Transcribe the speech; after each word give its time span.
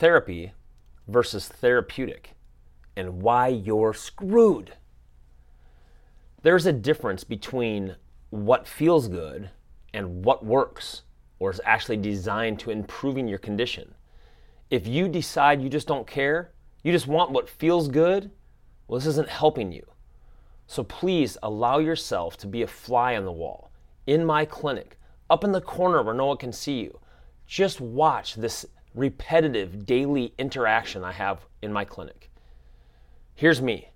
therapy 0.00 0.52
versus 1.06 1.46
therapeutic 1.46 2.30
and 2.96 3.20
why 3.20 3.48
you're 3.48 3.92
screwed. 3.92 4.72
There's 6.42 6.64
a 6.64 6.72
difference 6.72 7.22
between 7.22 7.96
what 8.30 8.66
feels 8.66 9.08
good 9.08 9.50
and 9.92 10.24
what 10.24 10.44
works 10.44 11.02
or 11.38 11.50
is 11.50 11.60
actually 11.66 11.98
designed 11.98 12.58
to 12.60 12.70
improving 12.70 13.28
your 13.28 13.38
condition. 13.38 13.94
If 14.70 14.86
you 14.86 15.06
decide 15.06 15.60
you 15.60 15.68
just 15.68 15.86
don't 15.86 16.06
care, 16.06 16.52
you 16.82 16.92
just 16.92 17.06
want 17.06 17.30
what 17.30 17.50
feels 17.50 17.88
good, 17.88 18.30
well, 18.88 18.98
this 18.98 19.06
isn't 19.06 19.28
helping 19.28 19.70
you. 19.70 19.86
So 20.66 20.82
please 20.82 21.36
allow 21.42 21.78
yourself 21.78 22.38
to 22.38 22.46
be 22.46 22.62
a 22.62 22.66
fly 22.66 23.16
on 23.16 23.26
the 23.26 23.32
wall 23.32 23.70
in 24.06 24.24
my 24.24 24.46
clinic, 24.46 24.98
up 25.28 25.44
in 25.44 25.52
the 25.52 25.60
corner 25.60 26.02
where 26.02 26.14
no 26.14 26.26
one 26.26 26.38
can 26.38 26.52
see 26.52 26.80
you. 26.80 27.00
Just 27.46 27.82
watch 27.82 28.36
this 28.36 28.64
repetitive 28.94 29.86
daily 29.86 30.34
interaction 30.38 31.04
I 31.04 31.12
have 31.12 31.46
in 31.62 31.72
my 31.72 31.84
clinic. 31.84 32.30
Here's 33.34 33.62
me. 33.62 33.90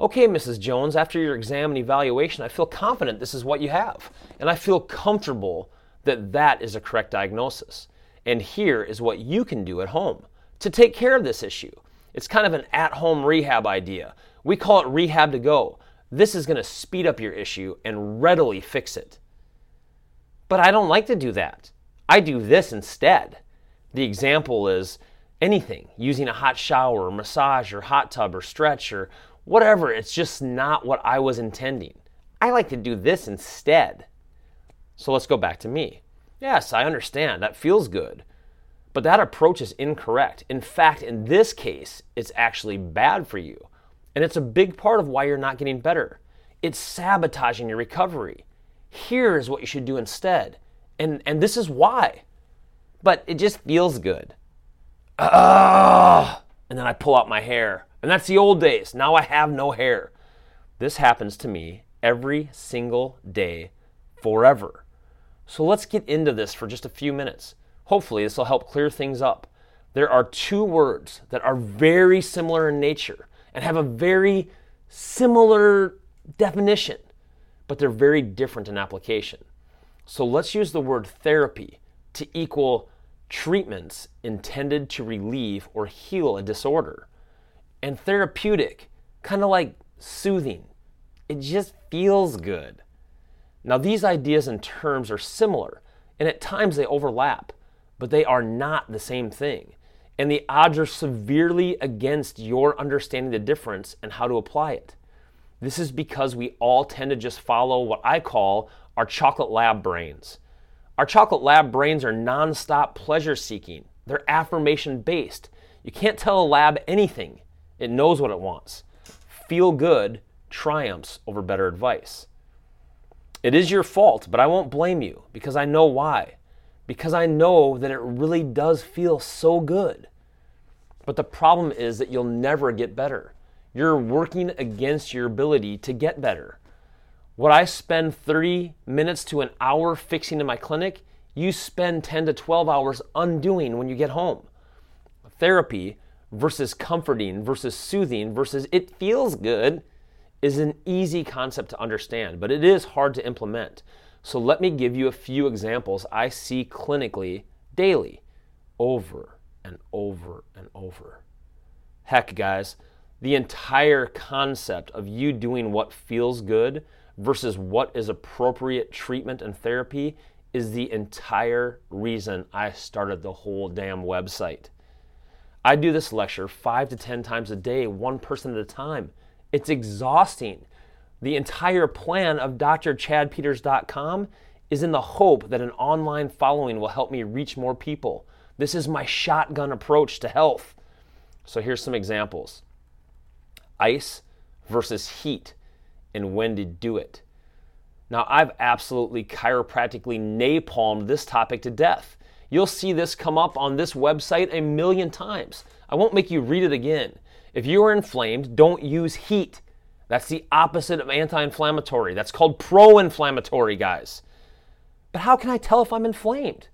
Okay, 0.00 0.26
Mrs. 0.26 0.58
Jones, 0.58 0.96
after 0.96 1.18
your 1.18 1.36
exam 1.36 1.70
and 1.72 1.78
evaluation, 1.78 2.42
I 2.42 2.48
feel 2.48 2.66
confident 2.66 3.20
this 3.20 3.34
is 3.34 3.44
what 3.44 3.60
you 3.60 3.68
have. 3.68 4.10
And 4.38 4.48
I 4.48 4.54
feel 4.54 4.80
comfortable 4.80 5.70
that 6.04 6.32
that 6.32 6.62
is 6.62 6.74
a 6.74 6.80
correct 6.80 7.10
diagnosis. 7.10 7.88
And 8.24 8.40
here 8.40 8.82
is 8.82 9.02
what 9.02 9.18
you 9.18 9.44
can 9.44 9.64
do 9.64 9.82
at 9.82 9.90
home 9.90 10.24
to 10.60 10.70
take 10.70 10.94
care 10.94 11.14
of 11.14 11.24
this 11.24 11.42
issue. 11.42 11.72
It's 12.14 12.28
kind 12.28 12.46
of 12.46 12.54
an 12.54 12.64
at 12.72 12.94
home 12.94 13.24
rehab 13.24 13.66
idea. 13.66 14.14
We 14.42 14.56
call 14.56 14.80
it 14.80 14.88
rehab 14.88 15.32
to 15.32 15.38
go. 15.38 15.78
This 16.10 16.34
is 16.34 16.46
going 16.46 16.56
to 16.56 16.64
speed 16.64 17.06
up 17.06 17.20
your 17.20 17.32
issue 17.32 17.76
and 17.84 18.22
readily 18.22 18.60
fix 18.60 18.96
it. 18.96 19.18
But 20.48 20.60
I 20.60 20.70
don't 20.70 20.88
like 20.88 21.06
to 21.06 21.16
do 21.16 21.30
that. 21.32 21.70
I 22.08 22.20
do 22.20 22.40
this 22.40 22.72
instead. 22.72 23.38
The 23.92 24.04
example 24.04 24.68
is 24.68 24.98
anything 25.40 25.88
using 25.96 26.28
a 26.28 26.32
hot 26.32 26.56
shower 26.56 27.06
or 27.06 27.10
massage 27.10 27.72
or 27.72 27.80
hot 27.80 28.10
tub 28.10 28.34
or 28.34 28.40
stretch 28.40 28.92
or 28.92 29.10
whatever. 29.44 29.92
It's 29.92 30.12
just 30.12 30.42
not 30.42 30.86
what 30.86 31.00
I 31.04 31.18
was 31.18 31.38
intending. 31.38 31.98
I 32.40 32.50
like 32.50 32.68
to 32.70 32.76
do 32.76 32.94
this 32.94 33.28
instead. 33.28 34.06
So 34.96 35.12
let's 35.12 35.26
go 35.26 35.36
back 35.36 35.58
to 35.60 35.68
me. 35.68 36.02
Yes, 36.40 36.72
I 36.72 36.84
understand. 36.84 37.42
That 37.42 37.56
feels 37.56 37.88
good. 37.88 38.24
But 38.92 39.04
that 39.04 39.20
approach 39.20 39.60
is 39.60 39.72
incorrect. 39.72 40.44
In 40.48 40.60
fact, 40.60 41.02
in 41.02 41.24
this 41.24 41.52
case, 41.52 42.02
it's 42.16 42.32
actually 42.34 42.76
bad 42.76 43.26
for 43.26 43.38
you. 43.38 43.68
And 44.14 44.24
it's 44.24 44.36
a 44.36 44.42
big 44.42 44.76
part 44.76 45.00
of 45.00 45.08
why 45.08 45.24
you're 45.24 45.36
not 45.36 45.58
getting 45.58 45.80
better. 45.80 46.20
It's 46.62 46.78
sabotaging 46.78 47.68
your 47.68 47.78
recovery. 47.78 48.44
Here's 48.88 49.48
what 49.48 49.60
you 49.60 49.66
should 49.66 49.84
do 49.84 49.96
instead. 49.96 50.58
And, 50.98 51.22
and 51.24 51.40
this 51.40 51.56
is 51.56 51.70
why. 51.70 52.22
But 53.02 53.24
it 53.26 53.34
just 53.34 53.60
feels 53.60 53.98
good. 53.98 54.34
Ugh! 55.18 56.42
And 56.68 56.78
then 56.78 56.86
I 56.86 56.92
pull 56.92 57.16
out 57.16 57.28
my 57.28 57.40
hair. 57.40 57.86
And 58.02 58.10
that's 58.10 58.26
the 58.26 58.38
old 58.38 58.60
days. 58.60 58.94
Now 58.94 59.14
I 59.14 59.22
have 59.22 59.50
no 59.50 59.72
hair. 59.72 60.12
This 60.78 60.96
happens 60.96 61.36
to 61.38 61.48
me 61.48 61.82
every 62.02 62.48
single 62.52 63.18
day 63.30 63.70
forever. 64.22 64.84
So 65.46 65.64
let's 65.64 65.84
get 65.84 66.08
into 66.08 66.32
this 66.32 66.54
for 66.54 66.66
just 66.66 66.86
a 66.86 66.90
few 66.90 67.12
minutes. 67.12 67.54
Hopefully, 67.84 68.22
this 68.22 68.36
will 68.36 68.44
help 68.44 68.70
clear 68.70 68.88
things 68.88 69.20
up. 69.20 69.46
There 69.92 70.08
are 70.08 70.24
two 70.24 70.62
words 70.62 71.22
that 71.30 71.44
are 71.44 71.56
very 71.56 72.20
similar 72.20 72.68
in 72.68 72.78
nature 72.78 73.26
and 73.52 73.64
have 73.64 73.76
a 73.76 73.82
very 73.82 74.48
similar 74.88 75.96
definition, 76.38 76.98
but 77.66 77.78
they're 77.78 77.90
very 77.90 78.22
different 78.22 78.68
in 78.68 78.78
application. 78.78 79.44
So 80.06 80.24
let's 80.24 80.54
use 80.54 80.72
the 80.72 80.80
word 80.80 81.06
therapy 81.06 81.80
to 82.14 82.26
equal 82.38 82.88
treatments 83.28 84.08
intended 84.22 84.90
to 84.90 85.04
relieve 85.04 85.68
or 85.72 85.86
heal 85.86 86.36
a 86.36 86.42
disorder, 86.42 87.08
and 87.82 87.98
therapeutic, 87.98 88.90
kind 89.22 89.42
of 89.42 89.50
like 89.50 89.74
soothing. 89.98 90.64
It 91.28 91.40
just 91.40 91.74
feels 91.90 92.36
good. 92.36 92.82
Now, 93.62 93.78
these 93.78 94.04
ideas 94.04 94.48
and 94.48 94.62
terms 94.62 95.10
are 95.10 95.18
similar, 95.18 95.82
and 96.18 96.28
at 96.28 96.40
times 96.40 96.76
they 96.76 96.86
overlap, 96.86 97.52
but 97.98 98.10
they 98.10 98.24
are 98.24 98.42
not 98.42 98.90
the 98.90 98.98
same 98.98 99.30
thing. 99.30 99.74
And 100.18 100.30
the 100.30 100.44
odds 100.48 100.78
are 100.78 100.86
severely 100.86 101.76
against 101.80 102.38
your 102.38 102.78
understanding 102.80 103.30
the 103.30 103.38
difference 103.38 103.96
and 104.02 104.12
how 104.12 104.28
to 104.28 104.36
apply 104.36 104.72
it. 104.72 104.96
This 105.60 105.78
is 105.78 105.92
because 105.92 106.34
we 106.34 106.56
all 106.58 106.84
tend 106.84 107.10
to 107.10 107.16
just 107.16 107.40
follow 107.40 107.82
what 107.82 108.00
I 108.02 108.20
call 108.20 108.68
our 108.96 109.06
chocolate 109.06 109.50
lab 109.50 109.82
brains. 109.82 110.38
Our 111.00 111.06
chocolate 111.06 111.40
lab 111.40 111.72
brains 111.72 112.04
are 112.04 112.12
nonstop 112.12 112.94
pleasure 112.94 113.34
seeking, 113.34 113.86
they're 114.04 114.22
affirmation 114.28 115.00
based. 115.00 115.48
You 115.82 115.90
can't 115.90 116.18
tell 116.18 116.42
a 116.42 116.44
lab 116.44 116.78
anything, 116.86 117.40
it 117.78 117.88
knows 117.88 118.20
what 118.20 118.30
it 118.30 118.38
wants. 118.38 118.84
Feel 119.48 119.72
good 119.72 120.20
triumphs 120.50 121.20
over 121.26 121.40
better 121.40 121.66
advice. 121.66 122.26
It 123.42 123.54
is 123.54 123.70
your 123.70 123.82
fault, 123.82 124.28
but 124.30 124.40
I 124.40 124.46
won't 124.46 124.70
blame 124.70 125.00
you 125.00 125.22
because 125.32 125.56
I 125.56 125.64
know 125.64 125.86
why. 125.86 126.34
Because 126.86 127.14
I 127.14 127.24
know 127.24 127.78
that 127.78 127.90
it 127.90 128.00
really 128.00 128.42
does 128.42 128.82
feel 128.82 129.18
so 129.18 129.58
good. 129.58 130.06
But 131.06 131.16
the 131.16 131.24
problem 131.24 131.72
is 131.72 131.96
that 131.96 132.10
you'll 132.10 132.24
never 132.24 132.72
get 132.72 132.94
better. 132.94 133.32
You're 133.72 133.96
working 133.96 134.50
against 134.58 135.14
your 135.14 135.24
ability 135.24 135.78
to 135.78 135.94
get 135.94 136.20
better. 136.20 136.58
What 137.40 137.52
I 137.52 137.64
spend 137.64 138.14
30 138.14 138.74
minutes 138.84 139.24
to 139.24 139.40
an 139.40 139.48
hour 139.62 139.96
fixing 139.96 140.40
in 140.40 140.46
my 140.46 140.56
clinic, 140.56 141.00
you 141.34 141.52
spend 141.52 142.04
10 142.04 142.26
to 142.26 142.34
12 142.34 142.68
hours 142.68 143.00
undoing 143.14 143.78
when 143.78 143.88
you 143.88 143.96
get 143.96 144.10
home. 144.10 144.46
Therapy 145.38 145.96
versus 146.30 146.74
comforting 146.74 147.42
versus 147.42 147.74
soothing 147.74 148.34
versus 148.34 148.66
it 148.72 148.94
feels 148.94 149.36
good 149.36 149.82
is 150.42 150.58
an 150.58 150.74
easy 150.84 151.24
concept 151.24 151.70
to 151.70 151.80
understand, 151.80 152.40
but 152.40 152.50
it 152.50 152.62
is 152.62 152.84
hard 152.84 153.14
to 153.14 153.26
implement. 153.26 153.82
So 154.22 154.38
let 154.38 154.60
me 154.60 154.68
give 154.68 154.94
you 154.94 155.06
a 155.06 155.12
few 155.12 155.46
examples 155.46 156.04
I 156.12 156.28
see 156.28 156.66
clinically 156.70 157.44
daily, 157.74 158.20
over 158.78 159.38
and 159.64 159.78
over 159.94 160.44
and 160.54 160.68
over. 160.74 161.22
Heck, 162.02 162.34
guys, 162.34 162.76
the 163.22 163.34
entire 163.34 164.04
concept 164.04 164.90
of 164.90 165.08
you 165.08 165.32
doing 165.32 165.72
what 165.72 165.90
feels 165.90 166.42
good 166.42 166.84
versus 167.18 167.58
what 167.58 167.90
is 167.94 168.08
appropriate 168.08 168.92
treatment 168.92 169.42
and 169.42 169.56
therapy 169.56 170.16
is 170.52 170.72
the 170.72 170.90
entire 170.92 171.80
reason 171.90 172.44
I 172.52 172.72
started 172.72 173.22
the 173.22 173.32
whole 173.32 173.68
damn 173.68 174.02
website. 174.02 174.66
I 175.64 175.76
do 175.76 175.92
this 175.92 176.12
lecture 176.12 176.48
five 176.48 176.88
to 176.88 176.96
10 176.96 177.22
times 177.22 177.50
a 177.50 177.56
day, 177.56 177.86
one 177.86 178.18
person 178.18 178.52
at 178.52 178.58
a 178.58 178.64
time. 178.64 179.10
It's 179.52 179.68
exhausting. 179.68 180.64
The 181.22 181.36
entire 181.36 181.86
plan 181.86 182.38
of 182.38 182.54
drchadpeters.com 182.54 184.28
is 184.70 184.82
in 184.82 184.92
the 184.92 185.00
hope 185.00 185.50
that 185.50 185.60
an 185.60 185.70
online 185.72 186.28
following 186.28 186.80
will 186.80 186.88
help 186.88 187.10
me 187.10 187.22
reach 187.22 187.56
more 187.56 187.74
people. 187.74 188.26
This 188.56 188.74
is 188.74 188.88
my 188.88 189.04
shotgun 189.04 189.72
approach 189.72 190.20
to 190.20 190.28
health. 190.28 190.74
So 191.44 191.60
here's 191.60 191.82
some 191.82 191.94
examples 191.94 192.62
ice 193.78 194.22
versus 194.68 195.08
heat, 195.22 195.54
and 196.14 196.34
when 196.34 196.56
to 196.56 196.64
do 196.64 196.96
it. 196.96 197.22
Now, 198.10 198.26
I've 198.28 198.50
absolutely 198.58 199.24
chiropractically 199.24 200.18
napalmed 200.18 201.06
this 201.06 201.24
topic 201.24 201.62
to 201.62 201.70
death. 201.70 202.16
You'll 202.50 202.66
see 202.66 202.92
this 202.92 203.14
come 203.14 203.38
up 203.38 203.56
on 203.56 203.76
this 203.76 203.92
website 203.92 204.48
a 204.52 204.60
million 204.60 205.10
times. 205.10 205.64
I 205.88 205.94
won't 205.94 206.14
make 206.14 206.30
you 206.30 206.40
read 206.40 206.64
it 206.64 206.72
again. 206.72 207.12
If 207.54 207.66
you 207.66 207.82
are 207.84 207.92
inflamed, 207.92 208.56
don't 208.56 208.82
use 208.82 209.14
heat. 209.14 209.62
That's 210.08 210.28
the 210.28 210.44
opposite 210.50 211.00
of 211.00 211.08
anti 211.08 211.40
inflammatory. 211.40 212.14
That's 212.14 212.32
called 212.32 212.58
pro 212.58 212.98
inflammatory, 212.98 213.76
guys. 213.76 214.22
But 215.12 215.22
how 215.22 215.36
can 215.36 215.50
I 215.50 215.58
tell 215.58 215.82
if 215.82 215.92
I'm 215.92 216.04
inflamed? 216.04 216.68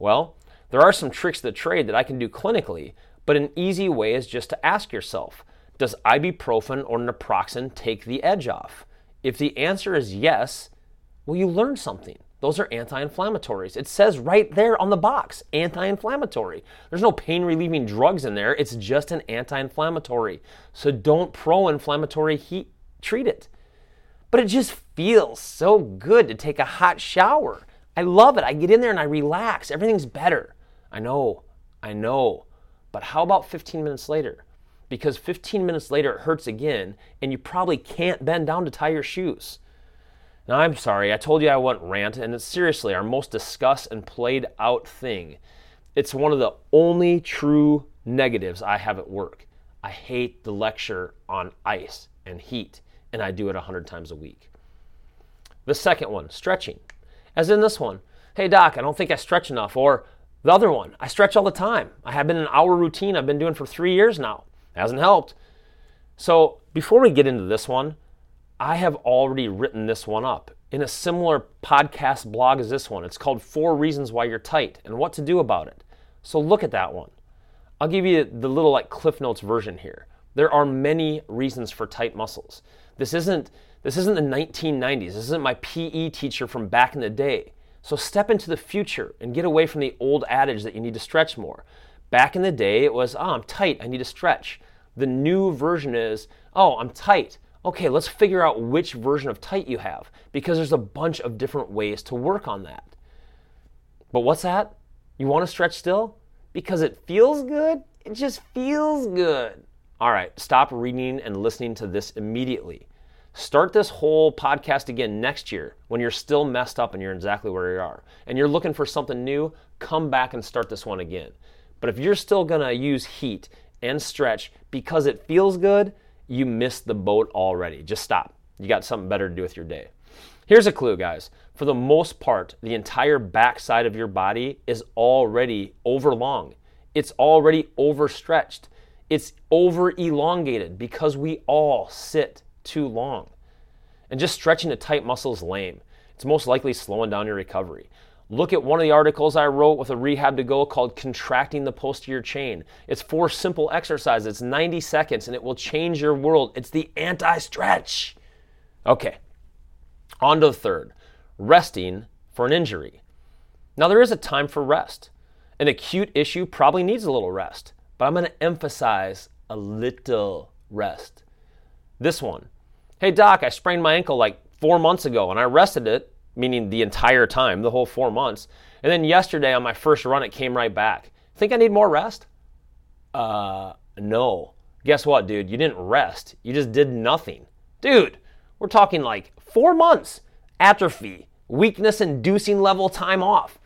Well, 0.00 0.34
there 0.70 0.80
are 0.80 0.92
some 0.92 1.10
tricks 1.10 1.38
of 1.38 1.42
the 1.42 1.52
trade 1.52 1.86
that 1.86 1.94
I 1.94 2.02
can 2.02 2.18
do 2.18 2.28
clinically, 2.28 2.94
but 3.24 3.36
an 3.36 3.50
easy 3.54 3.88
way 3.88 4.14
is 4.14 4.26
just 4.26 4.50
to 4.50 4.66
ask 4.66 4.92
yourself 4.92 5.44
Does 5.82 5.96
ibuprofen 6.06 6.84
or 6.86 6.96
naproxen 6.96 7.74
take 7.74 8.04
the 8.04 8.22
edge 8.22 8.46
off? 8.46 8.86
If 9.24 9.36
the 9.36 9.58
answer 9.58 9.96
is 9.96 10.14
yes, 10.14 10.70
well, 11.26 11.36
you 11.36 11.48
learned 11.48 11.80
something. 11.80 12.20
Those 12.38 12.60
are 12.60 12.68
anti 12.70 13.04
inflammatories. 13.04 13.76
It 13.76 13.88
says 13.88 14.20
right 14.20 14.48
there 14.54 14.80
on 14.80 14.90
the 14.90 14.96
box 14.96 15.42
anti 15.52 15.84
inflammatory. 15.86 16.62
There's 16.88 17.02
no 17.02 17.10
pain 17.10 17.42
relieving 17.42 17.84
drugs 17.84 18.24
in 18.24 18.36
there. 18.36 18.54
It's 18.54 18.76
just 18.76 19.10
an 19.10 19.22
anti 19.28 19.58
inflammatory. 19.58 20.40
So 20.72 20.92
don't 20.92 21.32
pro 21.32 21.66
inflammatory 21.66 22.36
heat 22.36 22.70
treat 23.00 23.26
it. 23.26 23.48
But 24.30 24.38
it 24.38 24.46
just 24.46 24.74
feels 24.94 25.40
so 25.40 25.80
good 25.80 26.28
to 26.28 26.36
take 26.36 26.60
a 26.60 26.64
hot 26.64 27.00
shower. 27.00 27.66
I 27.96 28.02
love 28.02 28.38
it. 28.38 28.44
I 28.44 28.52
get 28.52 28.70
in 28.70 28.80
there 28.80 28.90
and 28.90 29.00
I 29.00 29.02
relax. 29.02 29.72
Everything's 29.72 30.06
better. 30.06 30.54
I 30.92 31.00
know, 31.00 31.42
I 31.82 31.92
know. 31.92 32.46
But 32.92 33.02
how 33.02 33.24
about 33.24 33.50
15 33.50 33.82
minutes 33.82 34.08
later? 34.08 34.44
Because 34.92 35.16
15 35.16 35.64
minutes 35.64 35.90
later 35.90 36.12
it 36.12 36.20
hurts 36.20 36.46
again 36.46 36.96
and 37.22 37.32
you 37.32 37.38
probably 37.38 37.78
can't 37.78 38.26
bend 38.26 38.46
down 38.46 38.66
to 38.66 38.70
tie 38.70 38.90
your 38.90 39.02
shoes. 39.02 39.58
Now, 40.46 40.58
I'm 40.58 40.76
sorry, 40.76 41.14
I 41.14 41.16
told 41.16 41.40
you 41.40 41.48
I 41.48 41.56
wouldn't 41.56 41.90
rant, 41.90 42.18
and 42.18 42.34
it's 42.34 42.44
seriously 42.44 42.92
our 42.92 43.02
most 43.02 43.30
discussed 43.30 43.88
and 43.90 44.04
played 44.04 44.48
out 44.58 44.86
thing. 44.86 45.38
It's 45.96 46.12
one 46.12 46.30
of 46.30 46.40
the 46.40 46.52
only 46.74 47.22
true 47.22 47.86
negatives 48.04 48.60
I 48.60 48.76
have 48.76 48.98
at 48.98 49.08
work. 49.08 49.46
I 49.82 49.88
hate 49.88 50.44
the 50.44 50.52
lecture 50.52 51.14
on 51.26 51.52
ice 51.64 52.08
and 52.26 52.38
heat, 52.38 52.82
and 53.14 53.22
I 53.22 53.30
do 53.30 53.48
it 53.48 53.54
100 53.54 53.86
times 53.86 54.10
a 54.10 54.14
week. 54.14 54.50
The 55.64 55.74
second 55.74 56.10
one, 56.10 56.28
stretching. 56.28 56.80
As 57.34 57.48
in 57.48 57.62
this 57.62 57.80
one, 57.80 58.00
hey 58.34 58.46
doc, 58.46 58.76
I 58.76 58.82
don't 58.82 58.94
think 58.98 59.10
I 59.10 59.16
stretch 59.16 59.50
enough. 59.50 59.74
Or 59.74 60.04
the 60.42 60.52
other 60.52 60.70
one, 60.70 60.96
I 61.00 61.06
stretch 61.06 61.34
all 61.34 61.44
the 61.44 61.50
time. 61.50 61.92
I 62.04 62.12
have 62.12 62.26
been 62.26 62.36
an 62.36 62.48
hour 62.52 62.76
routine 62.76 63.16
I've 63.16 63.24
been 63.24 63.38
doing 63.38 63.54
for 63.54 63.64
three 63.64 63.94
years 63.94 64.18
now. 64.18 64.44
Hasn't 64.74 65.00
helped. 65.00 65.34
So 66.16 66.60
before 66.72 67.00
we 67.00 67.10
get 67.10 67.26
into 67.26 67.44
this 67.44 67.68
one, 67.68 67.96
I 68.58 68.76
have 68.76 68.96
already 68.96 69.48
written 69.48 69.86
this 69.86 70.06
one 70.06 70.24
up 70.24 70.50
in 70.70 70.82
a 70.82 70.88
similar 70.88 71.46
podcast 71.62 72.30
blog 72.30 72.60
as 72.60 72.70
this 72.70 72.88
one. 72.88 73.04
It's 73.04 73.18
called 73.18 73.42
Four 73.42 73.76
Reasons 73.76 74.12
Why 74.12 74.24
You're 74.24 74.38
Tight 74.38 74.78
and 74.84 74.96
What 74.96 75.12
to 75.14 75.22
Do 75.22 75.38
About 75.38 75.68
It. 75.68 75.84
So 76.22 76.38
look 76.40 76.62
at 76.62 76.70
that 76.70 76.94
one. 76.94 77.10
I'll 77.80 77.88
give 77.88 78.06
you 78.06 78.24
the 78.24 78.48
little 78.48 78.70
like 78.70 78.88
Cliff 78.88 79.20
Notes 79.20 79.40
version 79.40 79.78
here. 79.78 80.06
There 80.34 80.52
are 80.52 80.64
many 80.64 81.22
reasons 81.28 81.70
for 81.70 81.86
tight 81.86 82.16
muscles. 82.16 82.62
This 82.96 83.12
isn't 83.12 83.50
this 83.82 83.96
isn't 83.96 84.14
the 84.14 84.20
1990s. 84.20 85.06
This 85.06 85.16
isn't 85.16 85.42
my 85.42 85.54
PE 85.54 86.10
teacher 86.10 86.46
from 86.46 86.68
back 86.68 86.94
in 86.94 87.00
the 87.00 87.10
day. 87.10 87.52
So 87.82 87.96
step 87.96 88.30
into 88.30 88.48
the 88.48 88.56
future 88.56 89.16
and 89.20 89.34
get 89.34 89.44
away 89.44 89.66
from 89.66 89.80
the 89.80 89.96
old 89.98 90.24
adage 90.28 90.62
that 90.62 90.76
you 90.76 90.80
need 90.80 90.94
to 90.94 91.00
stretch 91.00 91.36
more. 91.36 91.64
Back 92.12 92.36
in 92.36 92.42
the 92.42 92.52
day, 92.52 92.84
it 92.84 92.92
was, 92.92 93.16
oh, 93.16 93.30
I'm 93.30 93.42
tight, 93.44 93.78
I 93.80 93.86
need 93.86 93.96
to 93.96 94.04
stretch. 94.04 94.60
The 94.98 95.06
new 95.06 95.50
version 95.50 95.94
is, 95.94 96.28
oh, 96.54 96.76
I'm 96.76 96.90
tight, 96.90 97.38
okay, 97.64 97.88
let's 97.88 98.06
figure 98.06 98.46
out 98.46 98.60
which 98.60 98.92
version 98.92 99.30
of 99.30 99.40
tight 99.40 99.66
you 99.66 99.78
have 99.78 100.10
because 100.30 100.58
there's 100.58 100.74
a 100.74 100.76
bunch 100.76 101.22
of 101.22 101.38
different 101.38 101.70
ways 101.70 102.02
to 102.02 102.14
work 102.14 102.46
on 102.46 102.64
that. 102.64 102.84
But 104.12 104.20
what's 104.20 104.42
that? 104.42 104.74
You 105.16 105.26
want 105.26 105.42
to 105.42 105.50
stretch 105.50 105.74
still? 105.74 106.18
Because 106.52 106.82
it 106.82 107.00
feels 107.06 107.44
good? 107.44 107.82
It 108.04 108.12
just 108.12 108.42
feels 108.52 109.06
good. 109.06 109.64
All 109.98 110.12
right, 110.12 110.38
stop 110.38 110.68
reading 110.70 111.18
and 111.18 111.38
listening 111.38 111.74
to 111.76 111.86
this 111.86 112.10
immediately. 112.10 112.88
Start 113.32 113.72
this 113.72 113.88
whole 113.88 114.30
podcast 114.30 114.90
again 114.90 115.18
next 115.18 115.50
year 115.50 115.76
when 115.88 115.98
you're 115.98 116.10
still 116.10 116.44
messed 116.44 116.78
up 116.78 116.92
and 116.92 117.02
you're 117.02 117.14
exactly 117.14 117.50
where 117.50 117.72
you 117.72 117.80
are. 117.80 118.02
And 118.26 118.36
you're 118.36 118.48
looking 118.48 118.74
for 118.74 118.84
something 118.84 119.24
new, 119.24 119.54
come 119.78 120.10
back 120.10 120.34
and 120.34 120.44
start 120.44 120.68
this 120.68 120.84
one 120.84 121.00
again. 121.00 121.32
But 121.82 121.90
if 121.90 121.98
you're 121.98 122.14
still 122.14 122.44
gonna 122.44 122.70
use 122.70 123.04
heat 123.04 123.48
and 123.82 124.00
stretch 124.00 124.52
because 124.70 125.06
it 125.06 125.26
feels 125.26 125.56
good, 125.56 125.92
you 126.28 126.46
missed 126.46 126.86
the 126.86 126.94
boat 126.94 127.28
already. 127.34 127.82
Just 127.82 128.04
stop. 128.04 128.36
You 128.60 128.68
got 128.68 128.84
something 128.84 129.08
better 129.08 129.28
to 129.28 129.34
do 129.34 129.42
with 129.42 129.56
your 129.56 129.64
day. 129.64 129.88
Here's 130.46 130.68
a 130.68 130.72
clue, 130.72 130.96
guys. 130.96 131.30
For 131.56 131.64
the 131.64 131.74
most 131.74 132.20
part, 132.20 132.54
the 132.62 132.74
entire 132.74 133.18
backside 133.18 133.84
of 133.84 133.96
your 133.96 134.06
body 134.06 134.60
is 134.64 134.84
already 134.96 135.74
overlong. 135.84 136.54
It's 136.94 137.10
already 137.18 137.68
overstretched. 137.76 138.68
It's 139.10 139.32
over 139.50 139.90
elongated 139.90 140.78
because 140.78 141.16
we 141.16 141.42
all 141.48 141.88
sit 141.88 142.42
too 142.62 142.86
long. 142.86 143.28
And 144.08 144.20
just 144.20 144.34
stretching 144.34 144.70
a 144.70 144.76
tight 144.76 145.04
muscle 145.04 145.32
is 145.32 145.42
lame. 145.42 145.80
It's 146.14 146.24
most 146.24 146.46
likely 146.46 146.74
slowing 146.74 147.10
down 147.10 147.26
your 147.26 147.34
recovery. 147.34 147.90
Look 148.30 148.52
at 148.52 148.62
one 148.62 148.80
of 148.80 148.84
the 148.84 148.90
articles 148.90 149.36
I 149.36 149.46
wrote 149.46 149.78
with 149.78 149.90
a 149.90 149.96
rehab 149.96 150.36
to 150.38 150.44
go 150.44 150.64
called 150.64 150.96
Contracting 150.96 151.64
the 151.64 151.72
Posterior 151.72 152.22
Chain. 152.22 152.64
It's 152.88 153.02
four 153.02 153.28
simple 153.28 153.70
exercises, 153.72 154.26
it's 154.26 154.42
90 154.42 154.80
seconds, 154.80 155.28
and 155.28 155.34
it 155.34 155.42
will 155.42 155.54
change 155.54 156.00
your 156.00 156.14
world. 156.14 156.52
It's 156.54 156.70
the 156.70 156.90
anti 156.96 157.38
stretch. 157.38 158.16
Okay, 158.86 159.18
on 160.20 160.40
to 160.40 160.46
the 160.46 160.52
third 160.52 160.92
resting 161.38 162.06
for 162.32 162.46
an 162.46 162.52
injury. 162.52 163.02
Now, 163.76 163.88
there 163.88 164.02
is 164.02 164.12
a 164.12 164.16
time 164.16 164.48
for 164.48 164.62
rest. 164.62 165.10
An 165.58 165.68
acute 165.68 166.10
issue 166.14 166.46
probably 166.46 166.82
needs 166.82 167.04
a 167.04 167.12
little 167.12 167.32
rest, 167.32 167.72
but 167.98 168.06
I'm 168.06 168.14
going 168.14 168.26
to 168.26 168.42
emphasize 168.42 169.28
a 169.48 169.56
little 169.56 170.52
rest. 170.70 171.24
This 172.00 172.22
one. 172.22 172.48
Hey, 173.00 173.10
doc, 173.10 173.42
I 173.42 173.48
sprained 173.48 173.82
my 173.82 173.94
ankle 173.94 174.16
like 174.16 174.40
four 174.60 174.78
months 174.78 175.04
ago 175.04 175.30
and 175.30 175.38
I 175.38 175.44
rested 175.44 175.86
it 175.86 176.11
meaning 176.36 176.70
the 176.70 176.82
entire 176.82 177.26
time, 177.26 177.62
the 177.62 177.70
whole 177.70 177.86
four 177.86 178.10
months. 178.10 178.48
And 178.82 178.90
then 178.90 179.04
yesterday 179.04 179.52
on 179.52 179.62
my 179.62 179.74
first 179.74 180.04
run, 180.04 180.22
it 180.22 180.32
came 180.32 180.56
right 180.56 180.74
back. 180.74 181.10
Think 181.36 181.52
I 181.52 181.56
need 181.56 181.72
more 181.72 181.88
rest? 181.88 182.26
Uh, 183.14 183.74
no. 183.98 184.54
Guess 184.84 185.06
what, 185.06 185.26
dude? 185.26 185.50
You 185.50 185.56
didn't 185.56 185.78
rest. 185.78 186.34
You 186.42 186.52
just 186.52 186.72
did 186.72 186.88
nothing. 186.88 187.46
Dude, 187.80 188.18
we're 188.58 188.68
talking 188.68 189.02
like 189.02 189.32
four 189.40 189.74
months 189.74 190.20
atrophy, 190.58 191.28
weakness 191.48 192.00
inducing 192.00 192.60
level 192.60 192.88
time 192.88 193.22
off. 193.22 193.58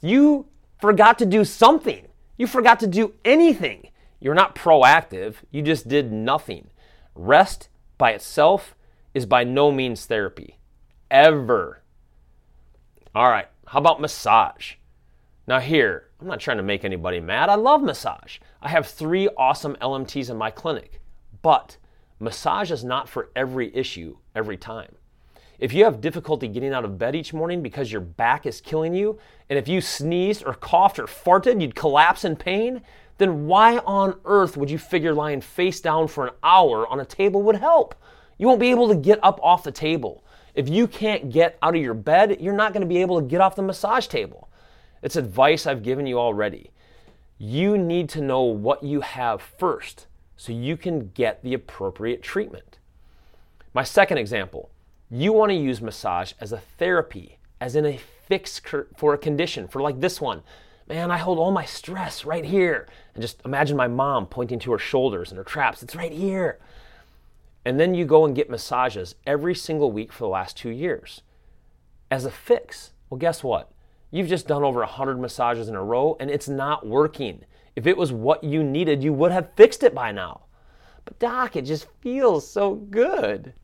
You 0.00 0.46
forgot 0.80 1.18
to 1.18 1.26
do 1.26 1.44
something. 1.44 2.06
You 2.36 2.46
forgot 2.46 2.80
to 2.80 2.86
do 2.86 3.14
anything. 3.24 3.88
You're 4.20 4.34
not 4.34 4.54
proactive. 4.54 5.36
You 5.50 5.62
just 5.62 5.86
did 5.86 6.10
nothing. 6.12 6.70
Rest 7.14 7.68
by 7.98 8.12
itself 8.12 8.74
is 9.12 9.26
by 9.26 9.44
no 9.44 9.70
means 9.70 10.06
therapy. 10.06 10.58
Ever. 11.10 11.83
All 13.16 13.30
right, 13.30 13.46
how 13.68 13.78
about 13.78 14.00
massage? 14.00 14.72
Now, 15.46 15.60
here, 15.60 16.08
I'm 16.20 16.26
not 16.26 16.40
trying 16.40 16.56
to 16.56 16.64
make 16.64 16.84
anybody 16.84 17.20
mad. 17.20 17.48
I 17.48 17.54
love 17.54 17.80
massage. 17.80 18.38
I 18.60 18.68
have 18.70 18.88
three 18.88 19.28
awesome 19.36 19.76
LMTs 19.76 20.30
in 20.30 20.36
my 20.36 20.50
clinic, 20.50 21.00
but 21.40 21.76
massage 22.18 22.72
is 22.72 22.82
not 22.82 23.08
for 23.08 23.30
every 23.36 23.72
issue 23.72 24.16
every 24.34 24.56
time. 24.56 24.96
If 25.60 25.72
you 25.72 25.84
have 25.84 26.00
difficulty 26.00 26.48
getting 26.48 26.72
out 26.72 26.84
of 26.84 26.98
bed 26.98 27.14
each 27.14 27.32
morning 27.32 27.62
because 27.62 27.92
your 27.92 28.00
back 28.00 28.46
is 28.46 28.60
killing 28.60 28.96
you, 28.96 29.16
and 29.48 29.60
if 29.60 29.68
you 29.68 29.80
sneezed 29.80 30.42
or 30.44 30.54
coughed 30.54 30.98
or 30.98 31.04
farted, 31.04 31.60
you'd 31.60 31.76
collapse 31.76 32.24
in 32.24 32.34
pain, 32.34 32.82
then 33.18 33.46
why 33.46 33.78
on 33.78 34.18
earth 34.24 34.56
would 34.56 34.70
you 34.70 34.78
figure 34.78 35.14
lying 35.14 35.40
face 35.40 35.80
down 35.80 36.08
for 36.08 36.26
an 36.26 36.34
hour 36.42 36.84
on 36.88 36.98
a 36.98 37.04
table 37.04 37.44
would 37.44 37.56
help? 37.56 37.94
You 38.38 38.48
won't 38.48 38.58
be 38.58 38.72
able 38.72 38.88
to 38.88 38.96
get 38.96 39.20
up 39.22 39.38
off 39.40 39.62
the 39.62 39.70
table. 39.70 40.23
If 40.54 40.68
you 40.68 40.86
can't 40.86 41.30
get 41.30 41.58
out 41.62 41.74
of 41.74 41.82
your 41.82 41.94
bed, 41.94 42.40
you're 42.40 42.54
not 42.54 42.72
going 42.72 42.82
to 42.82 42.86
be 42.86 43.00
able 43.00 43.20
to 43.20 43.26
get 43.26 43.40
off 43.40 43.56
the 43.56 43.62
massage 43.62 44.06
table. 44.06 44.48
It's 45.02 45.16
advice 45.16 45.66
I've 45.66 45.82
given 45.82 46.06
you 46.06 46.18
already. 46.18 46.70
You 47.38 47.76
need 47.76 48.08
to 48.10 48.20
know 48.20 48.42
what 48.42 48.82
you 48.82 49.00
have 49.00 49.42
first 49.42 50.06
so 50.36 50.52
you 50.52 50.76
can 50.76 51.10
get 51.14 51.42
the 51.42 51.54
appropriate 51.54 52.22
treatment. 52.22 52.78
My 53.72 53.82
second 53.82 54.18
example 54.18 54.70
you 55.10 55.32
want 55.32 55.50
to 55.50 55.56
use 55.56 55.80
massage 55.80 56.32
as 56.40 56.50
a 56.50 56.58
therapy, 56.78 57.38
as 57.60 57.76
in 57.76 57.84
a 57.84 58.00
fix 58.26 58.60
for 58.96 59.14
a 59.14 59.18
condition, 59.18 59.68
for 59.68 59.80
like 59.80 60.00
this 60.00 60.20
one. 60.20 60.42
Man, 60.88 61.10
I 61.10 61.18
hold 61.18 61.38
all 61.38 61.52
my 61.52 61.64
stress 61.64 62.24
right 62.24 62.44
here. 62.44 62.88
And 63.14 63.22
just 63.22 63.40
imagine 63.44 63.76
my 63.76 63.86
mom 63.86 64.26
pointing 64.26 64.58
to 64.60 64.72
her 64.72 64.78
shoulders 64.78 65.30
and 65.30 65.38
her 65.38 65.44
traps. 65.44 65.82
It's 65.82 65.94
right 65.94 66.12
here 66.12 66.58
and 67.64 67.80
then 67.80 67.94
you 67.94 68.04
go 68.04 68.24
and 68.24 68.36
get 68.36 68.50
massages 68.50 69.14
every 69.26 69.54
single 69.54 69.90
week 69.90 70.12
for 70.12 70.24
the 70.24 70.28
last 70.28 70.56
two 70.56 70.70
years 70.70 71.22
as 72.10 72.24
a 72.24 72.30
fix. 72.30 72.92
Well, 73.08 73.18
guess 73.18 73.42
what? 73.42 73.70
You've 74.10 74.28
just 74.28 74.46
done 74.46 74.62
over 74.62 74.80
100 74.80 75.18
massages 75.18 75.68
in 75.68 75.74
a 75.74 75.82
row 75.82 76.16
and 76.20 76.30
it's 76.30 76.48
not 76.48 76.86
working. 76.86 77.44
If 77.74 77.86
it 77.86 77.96
was 77.96 78.12
what 78.12 78.44
you 78.44 78.62
needed, 78.62 79.02
you 79.02 79.12
would 79.12 79.32
have 79.32 79.54
fixed 79.56 79.82
it 79.82 79.94
by 79.94 80.12
now. 80.12 80.42
But, 81.04 81.18
Doc, 81.18 81.56
it 81.56 81.62
just 81.62 81.88
feels 82.00 82.48
so 82.48 82.74
good. 82.74 83.54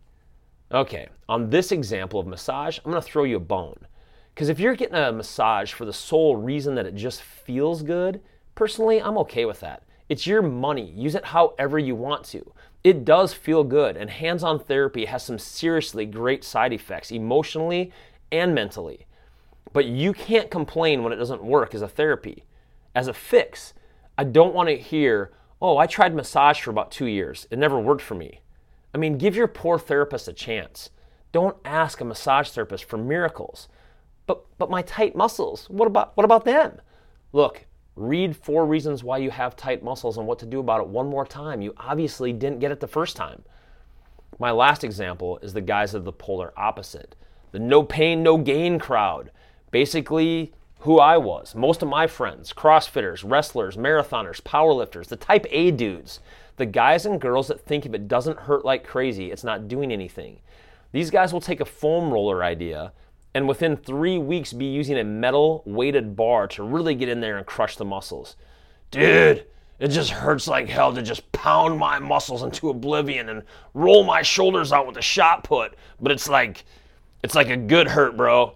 Okay, 0.72 1.08
on 1.28 1.50
this 1.50 1.72
example 1.72 2.20
of 2.20 2.26
massage, 2.26 2.78
I'm 2.84 2.90
gonna 2.90 3.02
throw 3.02 3.24
you 3.24 3.36
a 3.36 3.40
bone. 3.40 3.86
Because 4.34 4.48
if 4.48 4.60
you're 4.60 4.74
getting 4.74 4.96
a 4.96 5.12
massage 5.12 5.72
for 5.72 5.84
the 5.84 5.92
sole 5.92 6.36
reason 6.36 6.74
that 6.76 6.86
it 6.86 6.94
just 6.94 7.22
feels 7.22 7.82
good, 7.82 8.20
personally, 8.54 9.00
I'm 9.00 9.18
okay 9.18 9.44
with 9.44 9.60
that. 9.60 9.82
It's 10.08 10.26
your 10.26 10.42
money. 10.42 10.90
Use 10.90 11.14
it 11.14 11.24
however 11.24 11.78
you 11.78 11.94
want 11.94 12.24
to. 12.26 12.52
It 12.82 13.04
does 13.04 13.34
feel 13.34 13.62
good, 13.64 13.96
and 13.96 14.08
hands 14.08 14.42
on 14.42 14.58
therapy 14.58 15.04
has 15.04 15.22
some 15.22 15.38
seriously 15.38 16.06
great 16.06 16.44
side 16.44 16.72
effects, 16.72 17.10
emotionally 17.10 17.92
and 18.32 18.54
mentally. 18.54 19.06
But 19.72 19.84
you 19.86 20.12
can't 20.12 20.50
complain 20.50 21.02
when 21.02 21.12
it 21.12 21.16
doesn't 21.16 21.44
work 21.44 21.74
as 21.74 21.82
a 21.82 21.88
therapy. 21.88 22.44
As 22.94 23.06
a 23.06 23.12
fix, 23.12 23.74
I 24.16 24.24
don't 24.24 24.54
want 24.54 24.68
to 24.68 24.76
hear, 24.76 25.30
oh, 25.60 25.76
I 25.76 25.86
tried 25.86 26.14
massage 26.14 26.60
for 26.60 26.70
about 26.70 26.90
two 26.90 27.06
years. 27.06 27.46
It 27.50 27.58
never 27.58 27.78
worked 27.78 28.02
for 28.02 28.14
me. 28.14 28.40
I 28.94 28.98
mean, 28.98 29.18
give 29.18 29.36
your 29.36 29.46
poor 29.46 29.78
therapist 29.78 30.26
a 30.26 30.32
chance. 30.32 30.90
Don't 31.32 31.56
ask 31.64 32.00
a 32.00 32.04
massage 32.04 32.48
therapist 32.48 32.84
for 32.84 32.96
miracles. 32.96 33.68
But, 34.26 34.44
but 34.58 34.70
my 34.70 34.82
tight 34.82 35.14
muscles, 35.14 35.68
what 35.68 35.86
about, 35.86 36.16
what 36.16 36.24
about 36.24 36.44
them? 36.44 36.80
Look, 37.32 37.66
Read 37.96 38.36
four 38.36 38.66
reasons 38.66 39.04
why 39.04 39.18
you 39.18 39.30
have 39.30 39.56
tight 39.56 39.82
muscles 39.82 40.16
and 40.16 40.26
what 40.26 40.38
to 40.38 40.46
do 40.46 40.60
about 40.60 40.80
it 40.80 40.88
one 40.88 41.08
more 41.08 41.26
time. 41.26 41.60
You 41.60 41.74
obviously 41.76 42.32
didn't 42.32 42.60
get 42.60 42.70
it 42.70 42.80
the 42.80 42.86
first 42.86 43.16
time. 43.16 43.42
My 44.38 44.50
last 44.52 44.84
example 44.84 45.38
is 45.42 45.52
the 45.52 45.60
guys 45.60 45.94
of 45.94 46.04
the 46.04 46.12
polar 46.12 46.52
opposite 46.56 47.16
the 47.52 47.58
no 47.58 47.82
pain, 47.82 48.22
no 48.22 48.38
gain 48.38 48.78
crowd. 48.78 49.32
Basically, 49.72 50.52
who 50.80 50.98
I 50.98 51.18
was. 51.18 51.54
Most 51.54 51.82
of 51.82 51.88
my 51.88 52.06
friends, 52.06 52.52
CrossFitters, 52.52 53.28
wrestlers, 53.28 53.76
marathoners, 53.76 54.40
powerlifters, 54.40 55.08
the 55.08 55.16
type 55.16 55.46
A 55.50 55.70
dudes, 55.70 56.20
the 56.56 56.66
guys 56.66 57.04
and 57.06 57.20
girls 57.20 57.48
that 57.48 57.60
think 57.60 57.84
if 57.84 57.92
it 57.92 58.08
doesn't 58.08 58.40
hurt 58.40 58.64
like 58.64 58.86
crazy, 58.86 59.30
it's 59.30 59.44
not 59.44 59.68
doing 59.68 59.92
anything. 59.92 60.38
These 60.92 61.10
guys 61.10 61.32
will 61.32 61.40
take 61.40 61.60
a 61.60 61.66
foam 61.66 62.10
roller 62.12 62.42
idea 62.42 62.92
and 63.34 63.46
within 63.46 63.76
three 63.76 64.18
weeks 64.18 64.52
be 64.52 64.66
using 64.66 64.98
a 64.98 65.04
metal 65.04 65.62
weighted 65.64 66.16
bar 66.16 66.48
to 66.48 66.62
really 66.62 66.94
get 66.94 67.08
in 67.08 67.20
there 67.20 67.38
and 67.38 67.46
crush 67.46 67.76
the 67.76 67.84
muscles. 67.84 68.36
Dude, 68.90 69.46
it 69.78 69.88
just 69.88 70.10
hurts 70.10 70.48
like 70.48 70.68
hell 70.68 70.92
to 70.92 71.02
just 71.02 71.30
pound 71.32 71.78
my 71.78 71.98
muscles 71.98 72.42
into 72.42 72.70
oblivion 72.70 73.28
and 73.28 73.42
roll 73.72 74.04
my 74.04 74.22
shoulders 74.22 74.72
out 74.72 74.86
with 74.86 74.96
a 74.96 75.02
shot 75.02 75.44
put, 75.44 75.74
but 76.00 76.12
it's 76.12 76.28
like 76.28 76.64
it's 77.22 77.34
like 77.34 77.50
a 77.50 77.56
good 77.56 77.88
hurt, 77.88 78.16
bro. 78.16 78.54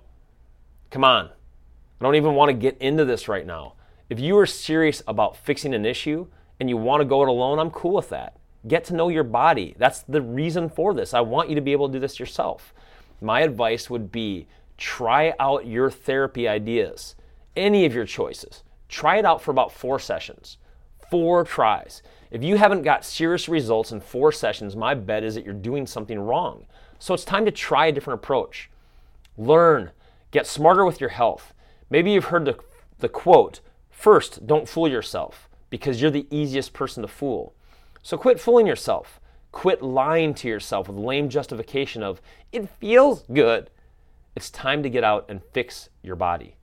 Come 0.90 1.04
on. 1.04 1.26
I 1.26 2.04
don't 2.04 2.16
even 2.16 2.34
want 2.34 2.50
to 2.50 2.54
get 2.54 2.78
into 2.78 3.04
this 3.04 3.28
right 3.28 3.46
now. 3.46 3.74
If 4.10 4.20
you 4.20 4.36
are 4.38 4.46
serious 4.46 5.02
about 5.06 5.36
fixing 5.36 5.74
an 5.74 5.86
issue 5.86 6.26
and 6.60 6.68
you 6.68 6.76
want 6.76 7.00
to 7.00 7.04
go 7.04 7.22
it 7.22 7.28
alone, 7.28 7.58
I'm 7.58 7.70
cool 7.70 7.94
with 7.94 8.08
that. 8.10 8.36
Get 8.66 8.84
to 8.84 8.94
know 8.94 9.08
your 9.08 9.24
body. 9.24 9.74
That's 9.78 10.00
the 10.02 10.22
reason 10.22 10.68
for 10.68 10.94
this. 10.94 11.14
I 11.14 11.20
want 11.20 11.48
you 11.48 11.54
to 11.54 11.60
be 11.60 11.72
able 11.72 11.88
to 11.88 11.92
do 11.92 12.00
this 12.00 12.18
yourself. 12.18 12.74
My 13.20 13.40
advice 13.40 13.88
would 13.88 14.10
be 14.10 14.46
try 14.76 15.34
out 15.38 15.66
your 15.66 15.90
therapy 15.90 16.48
ideas, 16.48 17.14
any 17.56 17.84
of 17.84 17.94
your 17.94 18.04
choices. 18.04 18.62
Try 18.88 19.18
it 19.18 19.24
out 19.24 19.42
for 19.42 19.50
about 19.50 19.72
four 19.72 19.98
sessions, 19.98 20.58
four 21.10 21.44
tries. 21.44 22.02
If 22.30 22.42
you 22.42 22.56
haven't 22.56 22.82
got 22.82 23.04
serious 23.04 23.48
results 23.48 23.92
in 23.92 24.00
four 24.00 24.32
sessions, 24.32 24.76
my 24.76 24.94
bet 24.94 25.22
is 25.24 25.34
that 25.34 25.44
you're 25.44 25.54
doing 25.54 25.86
something 25.86 26.18
wrong. 26.18 26.66
So 26.98 27.14
it's 27.14 27.24
time 27.24 27.44
to 27.44 27.50
try 27.50 27.86
a 27.86 27.92
different 27.92 28.20
approach. 28.20 28.70
Learn, 29.36 29.90
get 30.30 30.46
smarter 30.46 30.84
with 30.84 31.00
your 31.00 31.10
health. 31.10 31.52
Maybe 31.90 32.12
you've 32.12 32.26
heard 32.26 32.44
the, 32.44 32.58
the 32.98 33.08
quote 33.08 33.60
first, 33.90 34.46
don't 34.46 34.68
fool 34.68 34.88
yourself 34.88 35.48
because 35.70 36.00
you're 36.00 36.10
the 36.10 36.26
easiest 36.30 36.72
person 36.72 37.02
to 37.02 37.08
fool. 37.08 37.54
So 38.02 38.16
quit 38.16 38.40
fooling 38.40 38.66
yourself. 38.66 39.20
Quit 39.50 39.82
lying 39.82 40.34
to 40.34 40.48
yourself 40.48 40.88
with 40.88 40.96
lame 40.96 41.28
justification 41.28 42.02
of, 42.02 42.20
it 42.52 42.68
feels 42.68 43.22
good. 43.32 43.70
It's 44.36 44.50
time 44.50 44.82
to 44.82 44.90
get 44.90 45.04
out 45.04 45.26
and 45.28 45.42
fix 45.52 45.90
your 46.02 46.16
body. 46.16 46.56